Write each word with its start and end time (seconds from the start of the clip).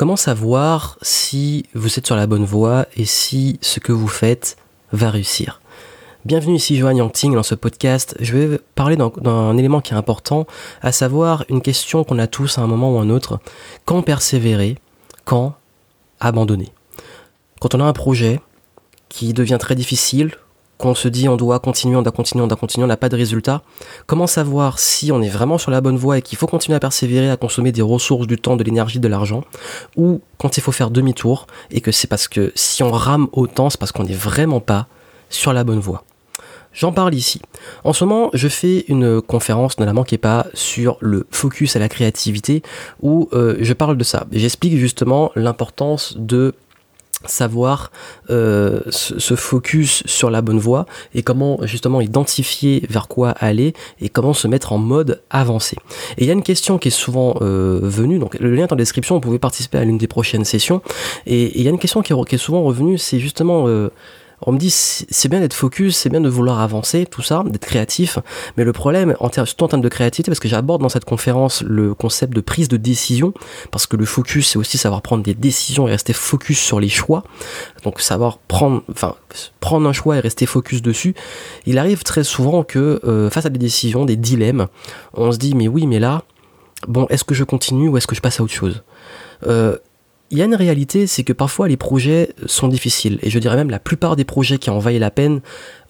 Comment 0.00 0.16
savoir 0.16 0.96
si 1.02 1.66
vous 1.74 1.98
êtes 1.98 2.06
sur 2.06 2.16
la 2.16 2.26
bonne 2.26 2.46
voie 2.46 2.86
et 2.96 3.04
si 3.04 3.58
ce 3.60 3.80
que 3.80 3.92
vous 3.92 4.08
faites 4.08 4.56
va 4.92 5.10
réussir? 5.10 5.60
Bienvenue 6.24 6.54
ici 6.54 6.74
Johan 6.78 6.96
Yangting 6.96 7.34
dans 7.34 7.42
ce 7.42 7.54
podcast. 7.54 8.16
Je 8.18 8.34
vais 8.34 8.60
parler 8.74 8.96
d'un 8.96 9.58
élément 9.58 9.82
qui 9.82 9.92
est 9.92 9.98
important, 9.98 10.46
à 10.80 10.90
savoir 10.90 11.44
une 11.50 11.60
question 11.60 12.02
qu'on 12.02 12.18
a 12.18 12.26
tous 12.26 12.56
à 12.56 12.62
un 12.62 12.66
moment 12.66 12.96
ou 12.96 12.98
un 12.98 13.10
autre. 13.10 13.40
Quand 13.84 14.00
persévérer? 14.00 14.78
Quand 15.26 15.56
abandonner? 16.18 16.72
Quand 17.60 17.74
on 17.74 17.80
a 17.80 17.84
un 17.84 17.92
projet 17.92 18.40
qui 19.10 19.34
devient 19.34 19.58
très 19.60 19.74
difficile, 19.74 20.34
qu'on 20.80 20.94
se 20.94 21.08
dit 21.08 21.28
on 21.28 21.36
doit 21.36 21.60
continuer, 21.60 21.96
on 21.96 22.02
doit 22.02 22.12
continuer, 22.12 22.42
on 22.42 22.48
doit 22.48 22.56
continuer, 22.56 22.84
on 22.84 22.88
n'a 22.88 22.96
pas 22.96 23.10
de 23.10 23.16
résultat. 23.16 23.62
Comment 24.06 24.26
savoir 24.26 24.78
si 24.78 25.12
on 25.12 25.20
est 25.20 25.28
vraiment 25.28 25.58
sur 25.58 25.70
la 25.70 25.80
bonne 25.80 25.96
voie 25.96 26.18
et 26.18 26.22
qu'il 26.22 26.38
faut 26.38 26.46
continuer 26.46 26.74
à 26.74 26.80
persévérer, 26.80 27.30
à 27.30 27.36
consommer 27.36 27.70
des 27.70 27.82
ressources, 27.82 28.26
du 28.26 28.38
temps, 28.38 28.56
de 28.56 28.64
l'énergie, 28.64 28.98
de 28.98 29.08
l'argent, 29.08 29.44
ou 29.96 30.22
quand 30.38 30.56
il 30.56 30.62
faut 30.62 30.72
faire 30.72 30.90
demi-tour 30.90 31.46
et 31.70 31.80
que 31.80 31.92
c'est 31.92 32.08
parce 32.08 32.28
que 32.28 32.50
si 32.54 32.82
on 32.82 32.90
rame 32.90 33.28
autant, 33.32 33.70
c'est 33.70 33.78
parce 33.78 33.92
qu'on 33.92 34.04
n'est 34.04 34.14
vraiment 34.14 34.60
pas 34.60 34.86
sur 35.28 35.52
la 35.52 35.62
bonne 35.64 35.80
voie. 35.80 36.04
J'en 36.72 36.92
parle 36.92 37.14
ici. 37.14 37.42
En 37.82 37.92
ce 37.92 38.04
moment, 38.04 38.30
je 38.32 38.46
fais 38.46 38.84
une 38.86 39.20
conférence, 39.20 39.78
notamment 39.78 40.04
qui 40.04 40.14
n'est 40.14 40.18
pas 40.18 40.46
sur 40.54 40.96
le 41.00 41.26
focus 41.30 41.74
à 41.74 41.80
la 41.80 41.88
créativité, 41.88 42.62
où 43.02 43.28
euh, 43.32 43.56
je 43.60 43.72
parle 43.72 43.96
de 43.96 44.04
ça. 44.04 44.26
J'explique 44.30 44.76
justement 44.76 45.32
l'importance 45.34 46.16
de 46.16 46.54
savoir 47.26 47.90
euh, 48.30 48.80
se, 48.90 49.34
focus 49.34 50.02
sur 50.06 50.30
la 50.30 50.42
bonne 50.42 50.58
voie 50.58 50.86
et 51.14 51.22
comment 51.22 51.58
justement 51.64 52.00
identifier 52.00 52.82
vers 52.88 53.08
quoi 53.08 53.30
aller 53.30 53.74
et 54.00 54.08
comment 54.08 54.32
se 54.32 54.48
mettre 54.48 54.72
en 54.72 54.78
mode 54.78 55.22
avancé. 55.30 55.76
Et 56.16 56.24
il 56.24 56.26
y 56.26 56.30
a 56.30 56.32
une 56.32 56.42
question 56.42 56.78
qui 56.78 56.88
est 56.88 56.92
souvent 56.92 57.36
euh, 57.40 57.80
venue, 57.82 58.18
donc 58.18 58.38
le 58.38 58.54
lien 58.54 58.64
est 58.64 58.72
en 58.72 58.76
description, 58.76 59.16
vous 59.16 59.20
pouvez 59.20 59.38
participer 59.38 59.78
à 59.78 59.84
l'une 59.84 59.98
des 59.98 60.08
prochaines 60.08 60.44
sessions, 60.44 60.82
et, 61.26 61.58
il 61.58 61.64
y 61.64 61.66
a 61.66 61.70
une 61.70 61.78
question 61.78 62.02
qui 62.02 62.12
est, 62.12 62.38
souvent 62.38 62.62
revenue, 62.62 62.96
c'est 62.96 63.18
justement 63.18 63.66
euh, 63.66 63.90
on 64.42 64.52
me 64.52 64.58
dit 64.58 64.70
c'est 64.70 65.28
bien 65.28 65.40
d'être 65.40 65.54
focus, 65.54 65.96
c'est 65.96 66.08
bien 66.08 66.20
de 66.20 66.28
vouloir 66.28 66.60
avancer, 66.60 67.06
tout 67.06 67.22
ça, 67.22 67.42
d'être 67.46 67.64
créatif, 67.64 68.18
mais 68.56 68.64
le 68.64 68.72
problème, 68.72 69.14
en 69.20 69.28
termes, 69.28 69.46
surtout 69.46 69.64
en 69.64 69.68
termes 69.68 69.82
de 69.82 69.88
créativité, 69.88 70.30
parce 70.30 70.40
que 70.40 70.48
j'aborde 70.48 70.82
dans 70.82 70.88
cette 70.88 71.04
conférence 71.04 71.62
le 71.62 71.94
concept 71.94 72.34
de 72.34 72.40
prise 72.40 72.68
de 72.68 72.76
décision, 72.76 73.32
parce 73.70 73.86
que 73.86 73.96
le 73.96 74.04
focus, 74.04 74.48
c'est 74.48 74.58
aussi 74.58 74.78
savoir 74.78 75.02
prendre 75.02 75.22
des 75.22 75.34
décisions 75.34 75.86
et 75.88 75.90
rester 75.90 76.12
focus 76.12 76.58
sur 76.58 76.80
les 76.80 76.88
choix, 76.88 77.22
donc 77.84 78.00
savoir 78.00 78.38
prendre, 78.38 78.82
enfin, 78.90 79.14
prendre 79.60 79.88
un 79.88 79.92
choix 79.92 80.16
et 80.16 80.20
rester 80.20 80.46
focus 80.46 80.82
dessus. 80.82 81.14
Il 81.66 81.78
arrive 81.78 82.02
très 82.02 82.24
souvent 82.24 82.64
que 82.64 83.00
euh, 83.04 83.30
face 83.30 83.46
à 83.46 83.50
des 83.50 83.58
décisions, 83.58 84.04
des 84.04 84.16
dilemmes, 84.16 84.66
on 85.14 85.32
se 85.32 85.38
dit 85.38 85.54
mais 85.54 85.68
oui, 85.68 85.86
mais 85.86 85.98
là, 85.98 86.22
bon, 86.88 87.06
est-ce 87.10 87.24
que 87.24 87.34
je 87.34 87.44
continue 87.44 87.88
ou 87.88 87.96
est-ce 87.96 88.06
que 88.06 88.14
je 88.14 88.20
passe 88.20 88.40
à 88.40 88.42
autre 88.42 88.52
chose? 88.52 88.82
Euh, 89.46 89.76
il 90.30 90.38
y 90.38 90.42
a 90.42 90.44
une 90.44 90.54
réalité, 90.54 91.06
c'est 91.06 91.24
que 91.24 91.32
parfois 91.32 91.66
les 91.66 91.76
projets 91.76 92.34
sont 92.46 92.68
difficiles. 92.68 93.18
Et 93.22 93.30
je 93.30 93.38
dirais 93.38 93.56
même 93.56 93.70
la 93.70 93.80
plupart 93.80 94.14
des 94.14 94.24
projets 94.24 94.58
qui 94.58 94.70
en 94.70 94.78
vaillent 94.78 95.00
la 95.00 95.10
peine 95.10 95.40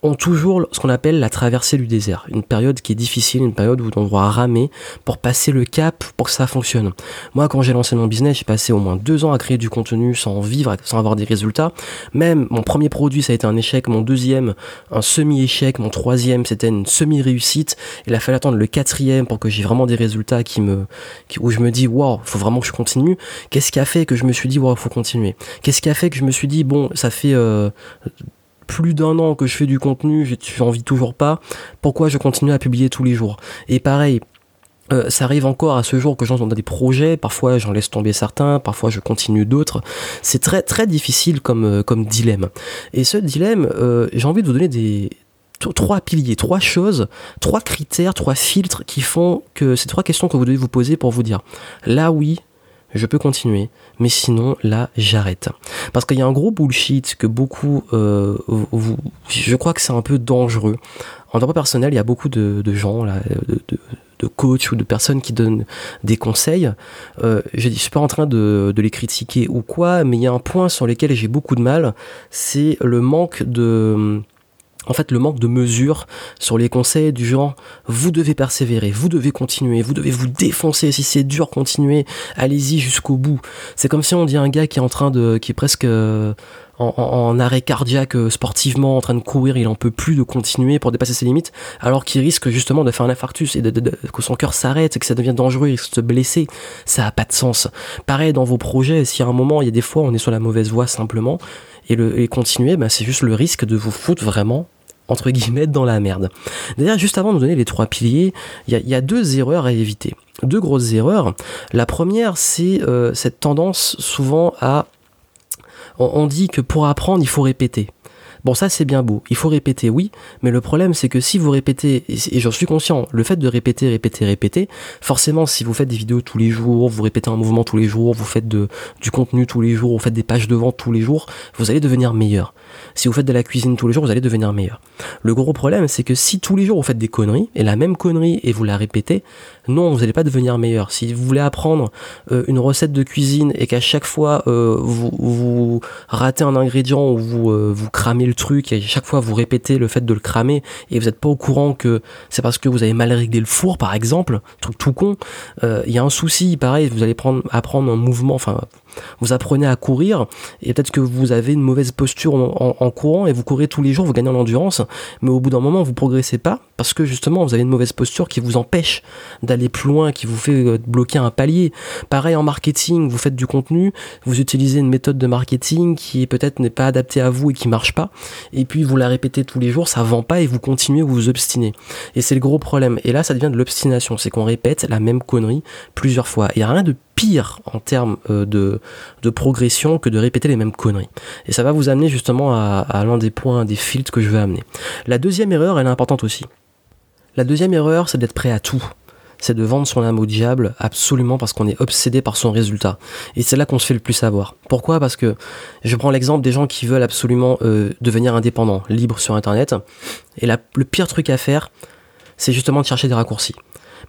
ont 0.02 0.14
toujours 0.14 0.66
ce 0.72 0.80
qu'on 0.80 0.88
appelle 0.88 1.20
la 1.20 1.28
traversée 1.28 1.76
du 1.76 1.86
désert. 1.86 2.26
Une 2.28 2.42
période 2.42 2.80
qui 2.80 2.92
est 2.92 2.96
difficile, 2.96 3.42
une 3.42 3.54
période 3.54 3.80
où 3.80 3.90
on 3.96 4.04
doit 4.04 4.30
ramer 4.30 4.70
pour 5.04 5.18
passer 5.18 5.52
le 5.52 5.64
cap 5.64 6.04
pour 6.16 6.26
que 6.26 6.32
ça 6.32 6.46
fonctionne. 6.46 6.92
Moi, 7.34 7.48
quand 7.48 7.62
j'ai 7.62 7.72
lancé 7.72 7.96
mon 7.96 8.06
business, 8.06 8.38
j'ai 8.38 8.44
passé 8.44 8.72
au 8.72 8.78
moins 8.78 8.96
deux 8.96 9.24
ans 9.24 9.32
à 9.32 9.38
créer 9.38 9.58
du 9.58 9.68
contenu 9.68 10.14
sans 10.14 10.40
vivre, 10.40 10.74
sans 10.84 10.98
avoir 10.98 11.16
des 11.16 11.24
résultats. 11.24 11.72
Même 12.14 12.46
mon 12.50 12.62
premier 12.62 12.88
produit, 12.88 13.22
ça 13.22 13.32
a 13.32 13.34
été 13.34 13.46
un 13.46 13.56
échec. 13.56 13.88
Mon 13.88 14.00
deuxième, 14.00 14.54
un 14.90 15.02
semi-échec. 15.02 15.78
Mon 15.78 15.90
troisième, 15.90 16.46
c'était 16.46 16.68
une 16.68 16.86
semi-réussite. 16.86 17.76
Il 18.06 18.14
a 18.14 18.20
fallu 18.20 18.36
attendre 18.36 18.56
le 18.56 18.66
quatrième 18.66 19.26
pour 19.26 19.38
que 19.38 19.48
j'ai 19.48 19.62
vraiment 19.62 19.86
des 19.86 19.96
résultats 19.96 20.42
qui 20.42 20.60
me, 20.60 20.86
où 21.40 21.50
je 21.50 21.60
me 21.60 21.70
dis, 21.70 21.86
wow, 21.86 22.20
faut 22.24 22.38
vraiment 22.38 22.60
que 22.60 22.66
je 22.66 22.72
continue. 22.72 23.18
Qu'est-ce 23.50 23.70
qui 23.70 23.80
a 23.80 23.84
fait 23.84 24.06
que 24.06 24.16
je 24.16 24.24
me 24.24 24.32
suis 24.32 24.48
dit, 24.48 24.58
wow, 24.58 24.76
faut 24.76 24.88
continuer? 24.88 25.36
Qu'est-ce 25.62 25.82
qui 25.82 25.90
a 25.90 25.94
fait 25.94 26.10
que 26.10 26.16
je 26.16 26.24
me 26.24 26.30
suis 26.30 26.48
dit, 26.48 26.64
bon, 26.64 26.88
ça 26.94 27.10
fait, 27.10 27.34
euh, 27.34 27.70
plus 28.70 28.94
d'un 28.94 29.18
an 29.18 29.34
que 29.34 29.48
je 29.48 29.56
fais 29.56 29.66
du 29.66 29.80
contenu, 29.80 30.24
j'ai 30.24 30.62
envie 30.62 30.84
toujours 30.84 31.12
pas, 31.12 31.40
pourquoi 31.82 32.08
je 32.08 32.18
continue 32.18 32.52
à 32.52 32.58
publier 32.60 32.88
tous 32.88 33.02
les 33.02 33.14
jours? 33.14 33.36
Et 33.68 33.80
pareil, 33.80 34.20
euh, 34.92 35.10
ça 35.10 35.24
arrive 35.24 35.44
encore 35.44 35.76
à 35.76 35.82
ce 35.82 35.98
jour 35.98 36.16
que 36.16 36.24
j'en 36.24 36.36
dans 36.36 36.46
des 36.46 36.62
projets, 36.62 37.16
parfois 37.16 37.58
j'en 37.58 37.72
laisse 37.72 37.90
tomber 37.90 38.12
certains, 38.12 38.60
parfois 38.60 38.88
je 38.88 39.00
continue 39.00 39.44
d'autres. 39.44 39.80
C'est 40.22 40.40
très 40.40 40.62
très 40.62 40.86
difficile 40.86 41.40
comme, 41.40 41.64
euh, 41.64 41.82
comme 41.82 42.06
dilemme. 42.06 42.48
Et 42.92 43.02
ce 43.02 43.16
dilemme, 43.16 43.68
euh, 43.74 44.08
j'ai 44.12 44.26
envie 44.26 44.42
de 44.42 44.46
vous 44.46 44.52
donner 44.52 44.68
des 44.68 45.10
trois 45.74 46.00
piliers, 46.00 46.36
trois 46.36 46.60
choses, 46.60 47.08
trois 47.40 47.60
critères, 47.60 48.14
trois 48.14 48.36
filtres 48.36 48.84
qui 48.84 49.00
font 49.00 49.42
que 49.54 49.74
ces 49.74 49.88
trois 49.88 50.04
questions 50.04 50.28
que 50.28 50.36
vous 50.36 50.44
devez 50.44 50.56
vous 50.56 50.68
poser 50.68 50.96
pour 50.96 51.10
vous 51.10 51.24
dire 51.24 51.40
là 51.86 52.12
oui, 52.12 52.38
je 52.94 53.06
peux 53.06 53.18
continuer, 53.18 53.70
mais 53.98 54.08
sinon 54.08 54.56
là 54.62 54.90
j'arrête. 54.96 55.48
Parce 55.92 56.04
qu'il 56.04 56.18
y 56.18 56.22
a 56.22 56.26
un 56.26 56.32
gros 56.32 56.50
bullshit 56.50 57.14
que 57.16 57.26
beaucoup, 57.26 57.84
euh, 57.92 58.36
je 59.28 59.56
crois 59.56 59.72
que 59.74 59.80
c'est 59.80 59.92
un 59.92 60.02
peu 60.02 60.18
dangereux. 60.18 60.76
En 61.32 61.38
droit 61.38 61.54
personnel, 61.54 61.92
il 61.92 61.96
y 61.96 62.00
a 62.00 62.04
beaucoup 62.04 62.28
de, 62.28 62.62
gens, 62.72 63.04
là, 63.04 63.20
de, 63.46 63.60
de, 64.18 64.26
coachs 64.26 64.72
ou 64.72 64.76
de 64.76 64.82
personnes 64.82 65.22
qui 65.22 65.32
donnent 65.32 65.64
des 66.02 66.16
conseils. 66.16 66.72
Euh, 67.22 67.40
je 67.54 67.68
ne 67.68 67.74
suis 67.74 67.90
pas 67.90 68.00
en 68.00 68.08
train 68.08 68.26
de, 68.26 68.72
de 68.74 68.82
les 68.82 68.90
critiquer 68.90 69.46
ou 69.48 69.62
quoi, 69.62 70.02
mais 70.04 70.16
il 70.16 70.22
y 70.22 70.26
a 70.26 70.32
un 70.32 70.40
point 70.40 70.68
sur 70.68 70.86
lequel 70.86 71.12
j'ai 71.12 71.28
beaucoup 71.28 71.54
de 71.54 71.62
mal, 71.62 71.94
c'est 72.30 72.76
le 72.80 73.00
manque 73.00 73.44
de 73.44 74.22
en 74.86 74.92
fait 74.92 75.10
le 75.10 75.18
manque 75.18 75.38
de 75.38 75.46
mesure 75.46 76.06
sur 76.38 76.58
les 76.58 76.68
conseils 76.68 77.12
du 77.12 77.26
genre 77.26 77.54
vous 77.86 78.10
devez 78.10 78.34
persévérer, 78.34 78.90
vous 78.90 79.08
devez 79.08 79.30
continuer, 79.30 79.82
vous 79.82 79.94
devez 79.94 80.10
vous 80.10 80.26
défoncer 80.26 80.92
si 80.92 81.02
c'est 81.02 81.24
dur 81.24 81.50
continuez, 81.50 82.06
allez-y 82.36 82.78
jusqu'au 82.78 83.16
bout. 83.16 83.40
C'est 83.76 83.88
comme 83.88 84.02
si 84.02 84.14
on 84.14 84.24
dit 84.24 84.36
un 84.36 84.48
gars 84.48 84.66
qui 84.66 84.78
est 84.78 84.82
en 84.82 84.88
train 84.88 85.10
de 85.10 85.38
qui 85.38 85.52
est 85.52 85.54
presque 85.54 85.86
euh, 86.80 86.84
en, 86.84 87.38
arrêt 87.38 87.60
cardiaque 87.60 88.16
euh, 88.16 88.30
sportivement, 88.30 88.96
en 88.96 89.00
train 89.00 89.14
de 89.14 89.20
courir, 89.20 89.56
il 89.56 89.68
en 89.68 89.74
peut 89.74 89.90
plus 89.90 90.14
de 90.14 90.22
continuer 90.22 90.78
pour 90.78 90.92
dépasser 90.92 91.14
ses 91.14 91.24
limites, 91.24 91.52
alors 91.80 92.04
qu'il 92.04 92.20
risque 92.20 92.48
justement 92.48 92.84
de 92.84 92.90
faire 92.90 93.06
un 93.06 93.10
infarctus 93.10 93.56
et 93.56 93.62
de, 93.62 93.90
que 94.12 94.22
son 94.22 94.34
cœur 94.34 94.54
s'arrête, 94.54 94.98
que 94.98 95.06
ça 95.06 95.14
devient 95.14 95.34
dangereux, 95.34 95.68
il 95.68 95.72
risque 95.72 95.90
de 95.90 95.94
se 95.96 96.00
blesser. 96.00 96.46
Ça 96.86 97.06
a 97.06 97.12
pas 97.12 97.24
de 97.24 97.32
sens. 97.32 97.68
Pareil 98.06 98.32
dans 98.32 98.44
vos 98.44 98.58
projets, 98.58 99.04
si 99.04 99.22
à 99.22 99.26
un 99.26 99.32
moment, 99.32 99.62
il 99.62 99.66
y 99.66 99.68
a 99.68 99.72
des 99.72 99.80
fois, 99.80 100.02
on 100.02 100.14
est 100.14 100.18
sur 100.18 100.30
la 100.30 100.40
mauvaise 100.40 100.70
voie 100.70 100.86
simplement, 100.86 101.38
et, 101.88 101.96
le, 101.96 102.26
continuer, 102.28 102.76
bah, 102.76 102.88
c'est 102.88 103.04
juste 103.04 103.22
le 103.22 103.34
risque 103.34 103.64
de 103.64 103.76
vous 103.76 103.90
foutre 103.90 104.24
vraiment 104.24 104.66
entre 105.08 105.30
guillemets 105.30 105.66
dans 105.66 105.84
la 105.84 105.98
merde. 105.98 106.30
D'ailleurs, 106.78 106.96
juste 106.96 107.18
avant 107.18 107.30
de 107.30 107.34
nous 107.34 107.40
donner 107.40 107.56
les 107.56 107.64
trois 107.64 107.86
piliers, 107.86 108.32
il 108.68 108.88
y, 108.88 108.94
a 108.94 109.00
deux 109.00 109.38
erreurs 109.38 109.66
à 109.66 109.72
éviter. 109.72 110.14
Deux 110.44 110.60
grosses 110.60 110.92
erreurs. 110.92 111.34
La 111.72 111.84
première, 111.84 112.36
c'est 112.36 112.80
euh, 112.82 113.12
cette 113.12 113.40
tendance 113.40 113.96
souvent 113.98 114.54
à... 114.60 114.86
on 116.00 116.26
dit 116.26 116.48
que 116.48 116.60
pour 116.60 116.86
apprendre, 116.86 117.22
il 117.22 117.28
faut 117.28 117.42
répéter. 117.42 117.88
Bon, 118.44 118.54
ça 118.54 118.68
c'est 118.68 118.84
bien 118.84 119.02
beau, 119.02 119.22
il 119.30 119.36
faut 119.36 119.48
répéter, 119.48 119.90
oui, 119.90 120.10
mais 120.42 120.50
le 120.50 120.60
problème 120.60 120.94
c'est 120.94 121.08
que 121.08 121.20
si 121.20 121.38
vous 121.38 121.50
répétez, 121.50 122.04
et 122.08 122.40
j'en 122.40 122.50
suis 122.50 122.66
conscient, 122.66 123.06
le 123.10 123.22
fait 123.22 123.36
de 123.36 123.48
répéter, 123.48 123.88
répéter, 123.88 124.24
répéter, 124.24 124.68
forcément 125.00 125.46
si 125.46 125.64
vous 125.64 125.74
faites 125.74 125.88
des 125.88 125.96
vidéos 125.96 126.20
tous 126.20 126.38
les 126.38 126.50
jours, 126.50 126.88
vous 126.88 127.02
répétez 127.02 127.30
un 127.30 127.36
mouvement 127.36 127.64
tous 127.64 127.76
les 127.76 127.86
jours, 127.86 128.14
vous 128.14 128.24
faites 128.24 128.48
du 128.48 129.10
contenu 129.12 129.46
tous 129.46 129.60
les 129.60 129.74
jours, 129.74 129.92
vous 129.92 129.98
faites 129.98 130.14
des 130.14 130.22
pages 130.22 130.48
de 130.48 130.54
vente 130.54 130.76
tous 130.76 130.92
les 130.92 131.00
jours, 131.00 131.26
vous 131.56 131.70
allez 131.70 131.80
devenir 131.80 132.14
meilleur. 132.14 132.54
Si 132.94 133.08
vous 133.08 133.14
faites 133.14 133.26
de 133.26 133.32
la 133.32 133.42
cuisine 133.42 133.76
tous 133.76 133.88
les 133.88 133.92
jours, 133.92 134.04
vous 134.04 134.10
allez 134.10 134.20
devenir 134.20 134.52
meilleur. 134.52 134.80
Le 135.22 135.34
gros 135.34 135.52
problème 135.52 135.88
c'est 135.88 136.04
que 136.04 136.14
si 136.14 136.40
tous 136.40 136.56
les 136.56 136.64
jours 136.64 136.76
vous 136.76 136.82
faites 136.82 136.98
des 136.98 137.08
conneries, 137.08 137.50
et 137.54 137.62
la 137.62 137.76
même 137.76 137.96
connerie 137.96 138.40
et 138.42 138.52
vous 138.52 138.64
la 138.64 138.76
répétez, 138.76 139.22
non, 139.68 139.92
vous 139.92 140.00
n'allez 140.00 140.12
pas 140.12 140.24
devenir 140.24 140.58
meilleur. 140.58 140.90
Si 140.90 141.12
vous 141.12 141.24
voulez 141.24 141.40
apprendre 141.40 141.90
euh, 142.32 142.44
une 142.48 142.58
recette 142.58 142.92
de 142.92 143.02
cuisine 143.02 143.52
et 143.54 143.66
qu'à 143.66 143.80
chaque 143.80 144.04
fois 144.04 144.42
euh, 144.46 144.76
vous, 144.80 145.10
vous, 145.18 145.80
ratez 146.08 146.44
un 146.44 146.56
ingrédient 146.56 147.10
ou 147.10 147.18
vous, 147.18 147.50
euh, 147.50 147.72
vous 147.74 147.90
cramez 147.90 148.26
truc 148.34 148.72
et 148.72 148.76
à 148.76 148.80
chaque 148.80 149.06
fois 149.06 149.20
vous 149.20 149.34
répétez 149.34 149.78
le 149.78 149.88
fait 149.88 150.04
de 150.04 150.14
le 150.14 150.20
cramer 150.20 150.62
et 150.90 150.98
vous 150.98 151.06
n'êtes 151.06 151.18
pas 151.18 151.28
au 151.28 151.36
courant 151.36 151.74
que 151.74 152.02
c'est 152.28 152.42
parce 152.42 152.58
que 152.58 152.68
vous 152.68 152.82
avez 152.82 152.92
mal 152.92 153.12
réglé 153.12 153.40
le 153.40 153.46
four 153.46 153.78
par 153.78 153.94
exemple, 153.94 154.40
truc 154.60 154.78
tout 154.78 154.92
con, 154.92 155.16
il 155.62 155.92
y 155.92 155.98
a 155.98 156.02
un 156.02 156.10
souci, 156.10 156.56
pareil, 156.56 156.88
vous 156.88 157.02
allez 157.02 157.14
prendre, 157.14 157.42
apprendre 157.50 157.92
un 157.92 157.96
mouvement, 157.96 158.34
enfin 158.34 158.60
vous 159.20 159.32
apprenez 159.32 159.66
à 159.66 159.76
courir 159.76 160.26
et 160.62 160.72
peut-être 160.72 160.90
que 160.90 161.00
vous 161.00 161.32
avez 161.32 161.52
une 161.52 161.62
mauvaise 161.62 161.92
posture 161.92 162.34
en, 162.34 162.90
courant 162.90 163.26
et 163.26 163.32
vous 163.32 163.44
courez 163.44 163.68
tous 163.68 163.82
les 163.82 163.92
jours, 163.92 164.04
vous 164.04 164.12
gagnez 164.12 164.28
en 164.28 164.34
endurance, 164.34 164.82
mais 165.22 165.30
au 165.30 165.40
bout 165.40 165.50
d'un 165.50 165.60
moment 165.60 165.82
vous 165.82 165.94
progressez 165.94 166.38
pas 166.38 166.60
parce 166.76 166.94
que 166.94 167.04
justement 167.04 167.44
vous 167.44 167.54
avez 167.54 167.62
une 167.62 167.68
mauvaise 167.68 167.92
posture 167.92 168.28
qui 168.28 168.40
vous 168.40 168.56
empêche 168.56 169.02
d'aller 169.42 169.68
plus 169.68 169.88
loin, 169.88 170.12
qui 170.12 170.26
vous 170.26 170.36
fait 170.36 170.52
euh, 170.52 170.78
bloquer 170.86 171.18
un 171.18 171.30
palier. 171.30 171.72
Pareil 172.08 172.36
en 172.36 172.42
marketing, 172.42 173.08
vous 173.08 173.18
faites 173.18 173.36
du 173.36 173.46
contenu, 173.46 173.92
vous 174.24 174.40
utilisez 174.40 174.78
une 174.78 174.88
méthode 174.88 175.18
de 175.18 175.26
marketing 175.26 175.96
qui 175.96 176.26
peut-être 176.26 176.58
n'est 176.58 176.70
pas 176.70 176.86
adaptée 176.86 177.20
à 177.20 177.30
vous 177.30 177.50
et 177.50 177.54
qui 177.54 177.68
marche 177.68 177.94
pas, 177.94 178.10
et 178.52 178.64
puis 178.64 178.84
vous 178.84 178.96
la 178.96 179.08
répétez 179.08 179.44
tous 179.44 179.58
les 179.58 179.70
jours, 179.70 179.88
ça 179.88 180.02
vend 180.02 180.22
pas 180.22 180.40
et 180.40 180.46
vous 180.46 180.58
continuez, 180.58 181.02
vous 181.02 181.14
vous 181.14 181.28
obstinez. 181.28 181.72
Et 182.14 182.20
c'est 182.20 182.34
le 182.34 182.40
gros 182.40 182.58
problème. 182.58 182.98
Et 183.04 183.12
là 183.12 183.22
ça 183.22 183.34
devient 183.34 183.50
de 183.50 183.56
l'obstination, 183.56 184.16
c'est 184.16 184.30
qu'on 184.30 184.44
répète 184.44 184.86
la 184.88 185.00
même 185.00 185.22
connerie 185.22 185.62
plusieurs 185.94 186.28
fois. 186.28 186.48
Il 186.56 186.60
y 186.60 186.62
a 186.62 186.70
rien 186.70 186.82
de 186.82 186.94
pire 187.14 187.60
en 187.66 187.80
termes 187.80 188.16
euh, 188.30 188.46
de, 188.46 188.80
de 189.22 189.30
progression 189.30 189.98
que 189.98 190.08
de 190.08 190.18
répéter 190.18 190.48
les 190.48 190.56
mêmes 190.56 190.72
conneries. 190.72 191.08
Et 191.46 191.52
ça 191.52 191.62
va 191.62 191.72
vous 191.72 191.88
amener 191.88 192.08
justement 192.08 192.54
à, 192.54 192.86
à 192.88 193.04
l'un 193.04 193.18
des 193.18 193.30
points, 193.30 193.64
des 193.64 193.76
filtres 193.76 194.10
que 194.10 194.20
je 194.20 194.28
veux 194.28 194.38
amener. 194.38 194.64
La 195.06 195.18
deuxième 195.18 195.52
erreur, 195.52 195.78
elle 195.78 195.86
est 195.86 195.90
importante 195.90 196.24
aussi. 196.24 196.44
La 197.36 197.44
deuxième 197.44 197.72
erreur, 197.74 198.08
c'est 198.08 198.18
d'être 198.18 198.32
prêt 198.32 198.50
à 198.50 198.58
tout. 198.58 198.82
C'est 199.40 199.54
de 199.54 199.64
vendre 199.64 199.86
son 199.86 200.02
âme 200.02 200.18
au 200.18 200.26
diable 200.26 200.74
absolument 200.78 201.38
parce 201.38 201.52
qu'on 201.52 201.66
est 201.66 201.80
obsédé 201.80 202.22
par 202.22 202.36
son 202.36 202.52
résultat. 202.52 202.98
Et 203.36 203.42
c'est 203.42 203.56
là 203.56 203.66
qu'on 203.66 203.78
se 203.78 203.86
fait 203.86 203.94
le 203.94 204.00
plus 204.00 204.12
savoir. 204.12 204.54
Pourquoi? 204.68 205.00
Parce 205.00 205.16
que 205.16 205.34
je 205.84 205.96
prends 205.96 206.10
l'exemple 206.10 206.42
des 206.42 206.52
gens 206.52 206.66
qui 206.66 206.86
veulent 206.86 207.02
absolument 207.02 207.58
euh, 207.62 207.90
devenir 208.00 208.34
indépendants, 208.34 208.82
libres 208.88 209.18
sur 209.18 209.34
Internet. 209.34 209.74
Et 210.38 210.46
le 210.46 210.84
pire 210.84 211.08
truc 211.08 211.30
à 211.30 211.36
faire, 211.36 211.70
c'est 212.36 212.52
justement 212.52 212.80
de 212.80 212.86
chercher 212.86 213.08
des 213.08 213.14
raccourcis. 213.14 213.54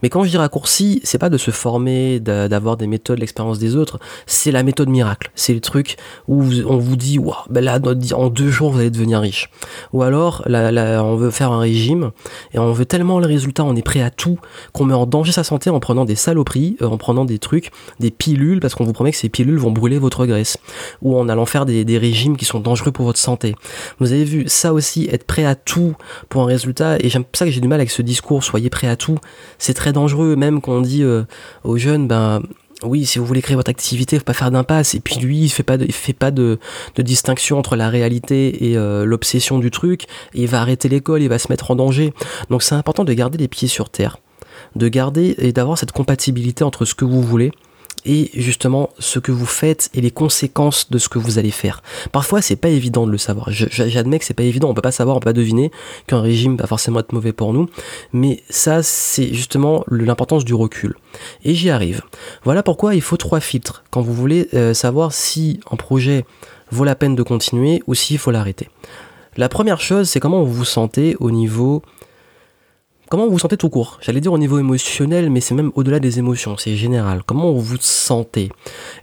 Mais 0.02 0.10
quand 0.10 0.24
je 0.24 0.30
dis 0.30 0.38
raccourci, 0.38 1.02
c'est 1.04 1.18
pas 1.18 1.30
de 1.30 1.38
se 1.38 1.52
former, 1.52 2.20
d'avoir 2.20 2.78
des 2.78 2.88
méthodes, 2.88 3.20
l'expérience 3.20 3.60
des 3.60 3.76
autres, 3.76 4.00
c'est 4.26 4.52
la 4.52 4.64
méthode 4.64 4.90
miracle. 4.90 5.32
C'est 5.36 5.54
le 5.54 5.62
truc 5.62 5.98
où 6.28 6.44
on 6.68 6.78
vous 6.78 6.96
dit, 6.96 7.20
waouh, 7.20 7.36
ben 7.50 7.64
là, 7.64 7.80
en 8.14 8.30
deux 8.30 8.50
jours, 8.50 8.72
vous 8.72 8.80
allez 8.80 8.90
devenir 8.90 9.20
riche. 9.20 9.50
Ou 9.94 10.04
alors, 10.04 10.44
là, 10.46 11.04
on 11.04 11.16
veut 11.16 11.32
faire 11.32 11.52
un 11.52 11.60
régime 11.60 12.12
et 12.54 12.60
on 12.60 12.72
veut 12.72 12.86
tellement 12.86 13.20
le 13.20 13.28
résultat, 13.28 13.64
on 13.64 13.76
est 13.76 13.82
prêt 13.82 14.02
à 14.02 14.10
tout, 14.10 14.40
qu'on 14.74 14.86
met 14.86 14.94
en 14.94 15.06
danger 15.06 15.32
sa 15.32 15.44
santé 15.44 15.70
en 15.70 15.80
prenant 15.80 16.06
des 16.06 16.16
saloperies, 16.16 16.78
euh, 16.82 16.88
en 16.88 16.98
prenant 16.98 17.26
des 17.26 17.40
trucs, 17.40 17.72
des 18.00 18.12
pilules, 18.12 18.60
parce 18.60 18.76
qu'on 18.76 18.84
vous 18.84 18.94
promet 18.94 19.12
que 19.12 19.18
ces 19.18 19.30
pilules 19.30 19.58
vont 19.58 19.72
brûler 19.72 20.00
votre 20.00 20.26
graisse. 20.26 20.58
Ou 21.02 21.18
en 21.18 21.30
allant 21.30 21.46
faire 21.46 21.66
des, 21.66 21.86
des 21.86 21.98
régimes 21.98 22.38
qui 22.38 22.46
sont 22.46 22.60
dangereux 22.60 22.92
pour 22.92 23.06
votre 23.06 23.20
santé. 23.20 23.56
Vous 24.00 24.12
avez 24.12 24.24
vu, 24.24 24.46
ça 24.48 24.74
aussi, 24.74 25.08
être 25.12 25.26
prêt 25.26 25.46
à 25.46 25.56
tout 25.56 25.96
pour 26.30 26.44
un 26.44 26.46
résultat, 26.46 26.98
et 27.00 27.10
j'aime 27.10 27.24
ça 27.34 27.46
que 27.46 27.52
j'ai 27.52 27.62
du 27.62 27.68
mal 27.68 27.80
avec 27.80 27.92
ce 27.92 28.02
discours, 28.02 28.44
soyez 28.44 28.70
prêt 28.70 28.88
à 28.88 28.96
tout, 28.96 29.18
c'est 29.58 29.74
très 29.74 29.91
dangereux, 29.94 30.36
même 30.36 30.62
quand 30.62 30.74
on 30.74 30.82
dit 30.82 31.04
euh, 31.04 31.24
aux 31.64 31.78
jeunes, 31.78 32.08
ben 32.08 32.42
oui, 32.84 33.06
si 33.06 33.20
vous 33.20 33.26
voulez 33.26 33.42
créer 33.42 33.56
votre 33.56 33.70
activité, 33.70 34.18
faut 34.18 34.24
pas 34.24 34.34
faire 34.34 34.52
d'impasse. 34.52 34.96
Et 34.96 35.00
puis 35.00 35.16
lui, 35.16 35.40
il 35.40 35.50
fait 35.50 35.64
pas 35.64 35.76
il 35.76 35.94
fait 35.94 36.14
pas 36.14 36.32
de, 36.32 36.60
distinction 36.98 37.58
entre 37.58 37.76
la 37.76 37.90
réalité 37.90 38.70
et 38.70 38.78
euh, 38.78 39.06
l'obsession 39.06 39.60
du 39.60 39.72
truc. 39.72 40.06
il 40.34 40.48
va 40.48 40.62
arrêter 40.62 40.90
l'école, 40.90 41.22
il 41.22 41.30
va 41.30 41.40
se 41.40 41.52
mettre 41.52 41.72
en 41.72 41.76
danger. 41.76 42.14
Donc 42.50 42.64
c'est 42.64 42.76
important 42.76 43.04
de 43.04 43.14
garder 43.14 43.38
les 43.38 43.48
pieds 43.48 43.68
sur 43.68 43.90
terre, 43.90 44.18
de 44.76 44.88
garder 44.88 45.36
et 45.38 45.52
d'avoir 45.52 45.78
cette 45.78 45.92
compatibilité 45.92 46.64
entre 46.64 46.86
ce 46.86 46.96
que 46.96 47.06
vous 47.06 47.22
voulez 47.22 47.52
et 48.06 48.30
justement 48.34 48.90
ce 49.00 49.20
que 49.20 49.32
vous 49.32 49.46
faites 49.46 49.90
et 49.94 50.02
les 50.02 50.12
conséquences 50.12 50.90
de 50.90 50.98
ce 50.98 51.10
que 51.10 51.20
vous 51.20 51.40
allez 51.40 51.52
faire. 51.52 51.82
Parfois, 52.12 52.42
c'est 52.42 52.56
pas 52.56 52.70
évident 52.70 53.06
de 53.06 53.12
le 53.12 53.18
savoir. 53.18 53.48
J'admets 53.52 54.20
que 54.20 54.26
c'est 54.26 54.34
pas 54.34 54.44
évident, 54.44 54.70
on 54.70 54.74
peut 54.74 54.82
pas 54.82 54.92
savoir, 54.92 55.18
on 55.18 55.20
peut 55.20 55.26
pas 55.26 55.34
deviner 55.34 55.72
qu'un 56.08 56.22
régime 56.22 56.58
va 56.58 56.68
forcément 56.68 57.00
être 57.00 57.14
mauvais 57.14 57.34
pour 57.34 57.54
nous, 57.54 57.70
mais 58.14 58.44
ça, 58.50 58.84
c'est 58.84 59.34
justement 59.34 59.84
l'importance 59.90 60.46
du 60.46 60.54
recul. 60.54 60.96
Et 61.44 61.54
j'y 61.54 61.70
arrive. 61.70 62.02
Voilà 62.44 62.64
pourquoi 62.64 62.96
il 62.96 63.02
faut 63.02 63.18
trois 63.18 63.40
filtres 63.40 63.84
quand 63.90 64.02
vous 64.02 64.14
voulez 64.14 64.48
euh, 64.54 64.74
savoir 64.74 65.14
si 65.14 65.60
un 65.72 65.76
projet 65.76 66.26
vaut 66.72 66.84
la 66.84 66.96
peine 66.96 67.16
de 67.16 67.24
continuer 67.24 67.84
ou 67.88 67.96
s'il 67.96 68.18
faut 68.18 68.32
l'arrêter. 68.32 68.70
La 69.38 69.50
première 69.50 69.80
chose, 69.80 70.10
c'est 70.10 70.20
comment 70.20 70.44
vous 70.44 70.54
vous 70.54 70.66
sentez 70.66 71.16
au 71.20 71.32
niveau 71.32 71.82
Comment 73.12 73.26
vous 73.26 73.34
vous 73.34 73.40
sentez 73.40 73.58
tout 73.58 73.68
court? 73.68 74.00
J'allais 74.00 74.22
dire 74.22 74.32
au 74.32 74.38
niveau 74.38 74.58
émotionnel, 74.58 75.30
mais 75.30 75.42
c'est 75.42 75.54
même 75.54 75.74
au-delà 75.76 76.00
des 76.00 76.18
émotions, 76.18 76.56
c'est 76.56 76.78
général. 76.78 77.24
Comment 77.26 77.52
vous 77.52 77.60
vous 77.60 77.78
sentez? 77.78 78.50